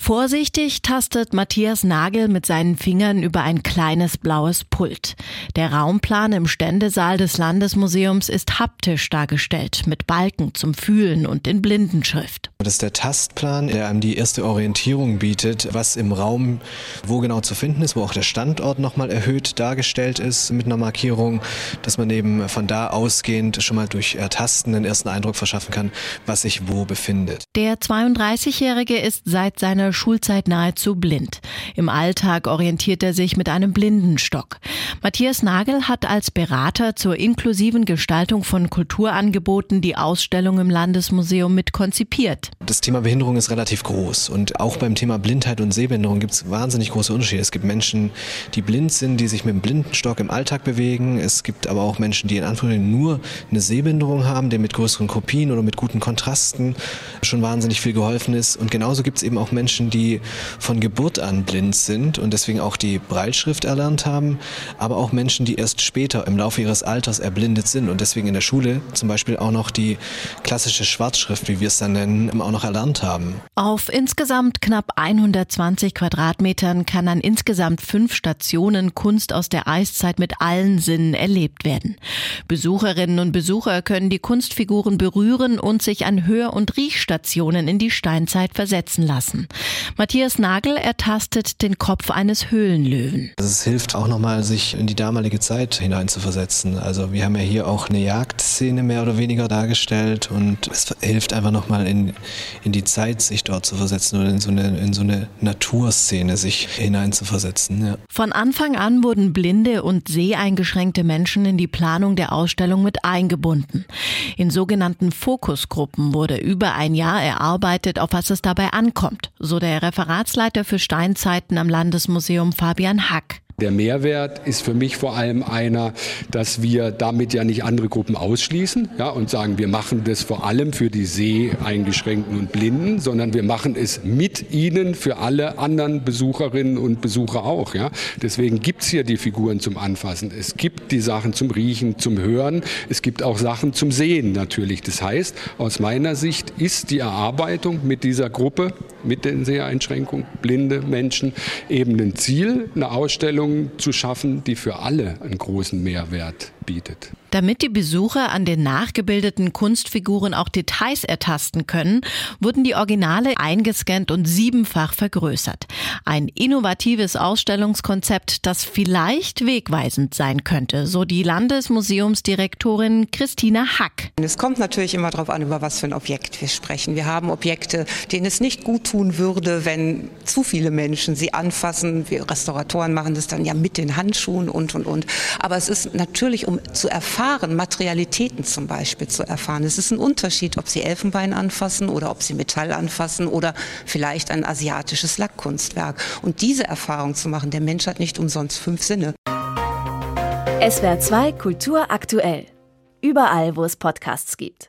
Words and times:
Vorsichtig 0.00 0.80
tastet 0.80 1.34
Matthias 1.34 1.84
Nagel 1.84 2.28
mit 2.28 2.46
seinen 2.46 2.76
Fingern 2.76 3.22
über 3.22 3.42
ein 3.42 3.62
kleines 3.62 4.16
blaues 4.16 4.64
Pult. 4.64 5.16
Der 5.54 5.72
Raumplan 5.72 6.32
im 6.32 6.46
Ständesaal 6.46 7.18
des 7.18 7.36
Landesmuseums 7.36 8.30
ist 8.30 8.58
haptisch 8.58 9.10
dargestellt, 9.10 9.82
mit 9.86 10.06
Balken 10.06 10.54
zum 10.54 10.72
Fühlen 10.72 11.26
und 11.26 11.46
in 11.46 11.60
Blindenschrift. 11.60 12.50
Das 12.58 12.74
ist 12.74 12.82
der 12.82 12.92
Tastplan, 12.94 13.68
der 13.68 13.88
einem 13.88 14.00
die 14.00 14.16
erste 14.16 14.46
Orientierung 14.46 15.18
bietet, 15.18 15.68
was 15.72 15.96
im 15.96 16.12
Raum 16.12 16.60
wo 17.04 17.18
genau 17.18 17.40
zu 17.40 17.54
finden 17.54 17.82
ist, 17.82 17.96
wo 17.96 18.02
auch 18.02 18.14
der 18.14 18.22
Standort 18.22 18.78
nochmal 18.78 19.10
erhöht 19.10 19.58
dargestellt 19.58 20.20
ist 20.20 20.52
mit 20.52 20.66
einer 20.66 20.76
Markierung, 20.76 21.42
dass 21.82 21.98
man 21.98 22.08
eben 22.08 22.48
von 22.48 22.66
da 22.66 22.88
ausgehend 22.88 23.62
schon 23.62 23.76
mal 23.76 23.88
durch 23.88 24.14
Ertasten 24.14 24.72
den 24.72 24.84
ersten 24.84 25.08
Eindruck 25.08 25.36
verschaffen 25.36 25.72
kann, 25.72 25.92
was 26.24 26.42
sich 26.42 26.68
wo 26.68 26.84
befindet. 26.84 27.44
Der 27.56 27.74
32-Jährige 27.74 28.96
ist 28.96 29.22
seit 29.26 29.58
seiner 29.58 29.87
seiner 29.88 29.92
Schulzeit 29.94 30.48
nahezu 30.48 30.96
blind. 30.96 31.40
Im 31.74 31.88
Alltag 31.88 32.46
orientiert 32.46 33.02
er 33.02 33.14
sich 33.14 33.36
mit 33.36 33.48
einem 33.48 33.72
Blindenstock. 33.72 34.58
Matthias 35.02 35.42
Nagel 35.42 35.88
hat 35.88 36.04
als 36.04 36.30
Berater 36.30 36.94
zur 36.94 37.16
inklusiven 37.16 37.86
Gestaltung 37.86 38.44
von 38.44 38.68
Kulturangeboten 38.68 39.80
die 39.80 39.96
Ausstellung 39.96 40.58
im 40.58 40.68
Landesmuseum 40.68 41.54
mit 41.54 41.72
konzipiert. 41.72 42.50
Das 42.66 42.82
Thema 42.82 43.00
Behinderung 43.00 43.36
ist 43.36 43.50
relativ 43.50 43.82
groß 43.82 44.28
und 44.28 44.60
auch 44.60 44.76
beim 44.76 44.94
Thema 44.94 45.18
Blindheit 45.18 45.60
und 45.60 45.72
Sehbehinderung 45.72 46.20
gibt 46.20 46.34
es 46.34 46.50
wahnsinnig 46.50 46.90
große 46.90 47.12
Unterschiede. 47.12 47.40
Es 47.40 47.50
gibt 47.50 47.64
Menschen, 47.64 48.10
die 48.54 48.60
blind 48.60 48.92
sind, 48.92 49.18
die 49.18 49.28
sich 49.28 49.46
mit 49.46 49.54
dem 49.54 49.60
Blindenstock 49.60 50.20
im 50.20 50.30
Alltag 50.30 50.64
bewegen. 50.64 51.18
Es 51.18 51.42
gibt 51.44 51.66
aber 51.66 51.80
auch 51.80 51.98
Menschen, 51.98 52.28
die 52.28 52.36
in 52.36 52.44
Anführungszeichen 52.44 52.90
nur 52.90 53.20
eine 53.50 53.60
Sehbehinderung 53.60 54.24
haben, 54.24 54.50
denen 54.50 54.62
mit 54.62 54.74
größeren 54.74 55.06
Kopien 55.06 55.50
oder 55.50 55.62
mit 55.62 55.76
guten 55.76 56.00
Kontrasten 56.00 56.76
schon 57.22 57.40
wahnsinnig 57.40 57.80
viel 57.80 57.94
geholfen 57.94 58.34
ist. 58.34 58.56
Und 58.56 58.70
genauso 58.70 59.02
gibt 59.02 59.18
es 59.18 59.22
eben 59.22 59.38
auch 59.38 59.52
Menschen, 59.52 59.77
Menschen, 59.78 59.90
die 59.90 60.20
von 60.58 60.80
Geburt 60.80 61.20
an 61.20 61.44
blind 61.44 61.76
sind 61.76 62.18
und 62.18 62.32
deswegen 62.32 62.58
auch 62.58 62.76
die 62.76 62.98
Breitschrift 62.98 63.64
erlernt 63.64 64.06
haben, 64.06 64.40
aber 64.76 64.96
auch 64.96 65.12
Menschen, 65.12 65.46
die 65.46 65.54
erst 65.54 65.82
später 65.82 66.26
im 66.26 66.36
Laufe 66.36 66.60
ihres 66.62 66.82
Alters 66.82 67.20
erblindet 67.20 67.68
sind 67.68 67.88
und 67.88 68.00
deswegen 68.00 68.26
in 68.26 68.34
der 68.34 68.40
Schule 68.40 68.80
zum 68.94 69.08
Beispiel 69.08 69.36
auch 69.36 69.52
noch 69.52 69.70
die 69.70 69.96
klassische 70.42 70.84
Schwarzschrift, 70.84 71.48
wie 71.48 71.60
wir 71.60 71.68
es 71.68 71.78
dann 71.78 71.92
nennen, 71.92 72.40
auch 72.40 72.50
noch 72.50 72.64
erlernt 72.64 73.04
haben. 73.04 73.36
Auf 73.54 73.88
insgesamt 73.88 74.60
knapp 74.60 74.92
120 74.96 75.94
Quadratmetern 75.94 76.84
kann 76.84 77.06
an 77.06 77.20
insgesamt 77.20 77.80
fünf 77.80 78.14
Stationen 78.14 78.96
Kunst 78.96 79.32
aus 79.32 79.48
der 79.48 79.68
Eiszeit 79.68 80.18
mit 80.18 80.40
allen 80.40 80.80
Sinnen 80.80 81.14
erlebt 81.14 81.64
werden. 81.64 81.96
Besucherinnen 82.48 83.20
und 83.20 83.30
Besucher 83.30 83.82
können 83.82 84.10
die 84.10 84.18
Kunstfiguren 84.18 84.98
berühren 84.98 85.60
und 85.60 85.82
sich 85.82 86.04
an 86.04 86.26
Hör- 86.26 86.52
und 86.52 86.76
Riechstationen 86.76 87.68
in 87.68 87.78
die 87.78 87.92
Steinzeit 87.92 88.54
versetzen 88.54 89.06
lassen. 89.06 89.46
Matthias 89.96 90.38
Nagel 90.38 90.76
ertastet 90.76 91.62
den 91.62 91.78
Kopf 91.78 92.10
eines 92.10 92.50
Höhlenlöwen. 92.50 93.32
Es 93.36 93.64
hilft 93.64 93.94
auch 93.94 94.08
nochmal, 94.08 94.44
sich 94.44 94.74
in 94.78 94.86
die 94.86 94.94
damalige 94.94 95.40
Zeit 95.40 95.76
hineinzuversetzen. 95.76 96.78
Also 96.78 97.12
wir 97.12 97.24
haben 97.24 97.36
ja 97.36 97.42
hier 97.42 97.66
auch 97.66 97.88
eine 97.88 97.98
Jagdszene 97.98 98.82
mehr 98.82 99.02
oder 99.02 99.18
weniger 99.18 99.48
dargestellt 99.48 100.30
und 100.30 100.68
es 100.68 100.94
hilft 101.00 101.32
einfach 101.32 101.50
nochmal 101.50 101.86
in, 101.86 102.14
in 102.64 102.72
die 102.72 102.84
Zeit, 102.84 103.22
sich 103.22 103.44
dort 103.44 103.66
zu 103.66 103.76
versetzen 103.76 104.20
oder 104.20 104.30
in 104.30 104.40
so 104.40 104.50
eine, 104.50 104.78
in 104.78 104.92
so 104.92 105.00
eine 105.02 105.28
Naturszene 105.40 106.36
sich 106.36 106.68
hineinzuversetzen. 106.68 107.86
Ja. 107.86 107.98
Von 108.10 108.32
Anfang 108.32 108.76
an 108.76 109.02
wurden 109.02 109.32
blinde 109.32 109.82
und 109.82 110.08
seheingeschränkte 110.08 111.04
Menschen 111.04 111.44
in 111.44 111.56
die 111.58 111.66
Planung 111.66 112.16
der 112.16 112.32
Ausstellung 112.32 112.82
mit 112.82 113.04
eingebunden. 113.04 113.84
In 114.36 114.50
sogenannten 114.50 115.12
Fokusgruppen 115.12 116.14
wurde 116.14 116.36
über 116.36 116.74
ein 116.74 116.94
Jahr 116.94 117.22
erarbeitet, 117.22 117.98
auf 117.98 118.10
was 118.12 118.30
es 118.30 118.42
dabei 118.42 118.70
ankommt, 118.70 119.30
so 119.38 119.57
der 119.58 119.82
Referatsleiter 119.82 120.64
für 120.64 120.78
Steinzeiten 120.78 121.58
am 121.58 121.68
Landesmuseum 121.68 122.52
Fabian 122.52 123.10
Hack. 123.10 123.40
Der 123.60 123.72
Mehrwert 123.72 124.46
ist 124.46 124.62
für 124.62 124.72
mich 124.72 124.96
vor 124.96 125.16
allem 125.16 125.42
einer, 125.42 125.92
dass 126.30 126.62
wir 126.62 126.92
damit 126.92 127.34
ja 127.34 127.42
nicht 127.42 127.64
andere 127.64 127.88
Gruppen 127.88 128.14
ausschließen 128.14 128.88
ja, 128.98 129.08
und 129.08 129.30
sagen, 129.30 129.58
wir 129.58 129.66
machen 129.66 130.04
das 130.04 130.22
vor 130.22 130.46
allem 130.46 130.72
für 130.72 130.90
die 130.90 131.04
Seheingeschränkten 131.04 132.38
und 132.38 132.52
Blinden, 132.52 133.00
sondern 133.00 133.34
wir 133.34 133.42
machen 133.42 133.74
es 133.74 134.04
mit 134.04 134.52
ihnen 134.52 134.94
für 134.94 135.16
alle 135.16 135.58
anderen 135.58 136.04
Besucherinnen 136.04 136.78
und 136.78 137.00
Besucher 137.00 137.42
auch. 137.42 137.74
Ja. 137.74 137.90
Deswegen 138.22 138.60
gibt 138.60 138.82
es 138.82 138.90
hier 138.90 139.02
die 139.02 139.16
Figuren 139.16 139.58
zum 139.58 139.76
Anfassen. 139.76 140.30
Es 140.38 140.56
gibt 140.56 140.92
die 140.92 141.00
Sachen 141.00 141.32
zum 141.32 141.50
Riechen, 141.50 141.98
zum 141.98 142.16
Hören. 142.16 142.62
Es 142.88 143.02
gibt 143.02 143.24
auch 143.24 143.38
Sachen 143.38 143.72
zum 143.72 143.90
Sehen 143.90 144.30
natürlich. 144.30 144.82
Das 144.82 145.02
heißt, 145.02 145.36
aus 145.58 145.80
meiner 145.80 146.14
Sicht 146.14 146.52
ist 146.58 146.92
die 146.92 147.00
Erarbeitung 147.00 147.80
mit 147.84 148.04
dieser 148.04 148.30
Gruppe, 148.30 148.72
mit 149.04 149.24
den 149.24 149.44
Seheinschränkungen, 149.44 150.26
blinde 150.42 150.82
Menschen, 150.82 151.32
eben 151.68 151.98
ein 152.00 152.14
Ziel, 152.16 152.70
eine 152.74 152.90
Ausstellung, 152.90 153.70
zu 153.78 153.92
schaffen, 153.92 154.44
die 154.44 154.56
für 154.56 154.78
alle 154.80 155.20
einen 155.22 155.38
großen 155.38 155.82
Mehrwert 155.82 156.52
bietet. 156.66 157.10
Damit 157.30 157.60
die 157.62 157.68
Besucher 157.68 158.32
an 158.32 158.44
den 158.44 158.62
nachgebildeten 158.62 159.52
Kunstfiguren 159.52 160.32
auch 160.32 160.48
Details 160.48 161.04
ertasten 161.04 161.66
können, 161.66 162.00
wurden 162.40 162.64
die 162.64 162.74
Originale 162.74 163.34
eingescannt 163.36 164.10
und 164.10 164.26
siebenfach 164.26 164.94
vergrößert. 164.94 165.66
Ein 166.04 166.28
innovatives 166.28 167.16
Ausstellungskonzept, 167.16 168.46
das 168.46 168.64
vielleicht 168.64 169.44
wegweisend 169.46 170.14
sein 170.14 170.44
könnte, 170.44 170.86
so 170.86 171.04
die 171.04 171.22
Landesmuseumsdirektorin 171.22 173.10
Christina 173.10 173.64
Hack. 173.78 174.10
Es 174.16 174.38
kommt 174.38 174.58
natürlich 174.58 174.94
immer 174.94 175.10
darauf 175.10 175.30
an, 175.30 175.42
über 175.42 175.62
was 175.62 175.80
für 175.80 175.86
ein 175.86 175.92
Objekt 175.92 176.40
wir 176.40 176.48
sprechen. 176.48 176.96
Wir 176.96 177.06
haben 177.06 177.30
Objekte, 177.30 177.86
denen 178.12 178.26
es 178.26 178.40
nicht 178.40 178.64
gut 178.64 178.84
tun 178.84 179.18
würde, 179.18 179.64
wenn 179.64 180.08
zu 180.24 180.42
viele 180.42 180.70
Menschen 180.70 181.16
sie 181.16 181.34
anfassen. 181.34 182.10
Wir 182.10 182.28
Restauratoren 182.28 182.94
machen 182.94 183.14
das 183.14 183.26
dann 183.26 183.44
ja 183.44 183.54
mit 183.54 183.78
den 183.78 183.96
Handschuhen 183.96 184.48
und, 184.48 184.74
und, 184.74 184.86
und. 184.86 185.06
Aber 185.40 185.56
es 185.56 185.68
ist 185.68 185.94
natürlich, 185.94 186.46
um 186.46 186.60
zu 186.72 186.88
erfahren, 186.88 187.54
Materialitäten 187.54 188.44
zum 188.44 188.66
Beispiel 188.66 189.08
zu 189.08 189.26
erfahren. 189.26 189.64
Es 189.64 189.78
ist 189.78 189.90
ein 189.90 189.98
Unterschied, 189.98 190.58
ob 190.58 190.68
Sie 190.68 190.82
Elfenbein 190.82 191.32
anfassen 191.32 191.88
oder 191.88 192.10
ob 192.10 192.22
Sie 192.22 192.34
Metall 192.34 192.72
anfassen 192.72 193.26
oder 193.26 193.54
vielleicht 193.86 194.30
ein 194.30 194.44
asiatisches 194.44 195.18
Lackkunstwerk. 195.18 195.87
Und 196.22 196.42
diese 196.42 196.64
Erfahrung 196.64 197.14
zu 197.14 197.28
machen, 197.28 197.50
der 197.50 197.60
Mensch 197.60 197.86
hat 197.86 197.98
nicht 198.00 198.18
umsonst 198.18 198.58
fünf 198.58 198.82
Sinne. 198.82 199.14
SWR 200.60 200.98
2 200.98 201.32
Kultur 201.32 201.90
aktuell. 201.90 202.46
Überall, 203.00 203.54
wo 203.54 203.64
es 203.64 203.76
Podcasts 203.76 204.36
gibt. 204.36 204.56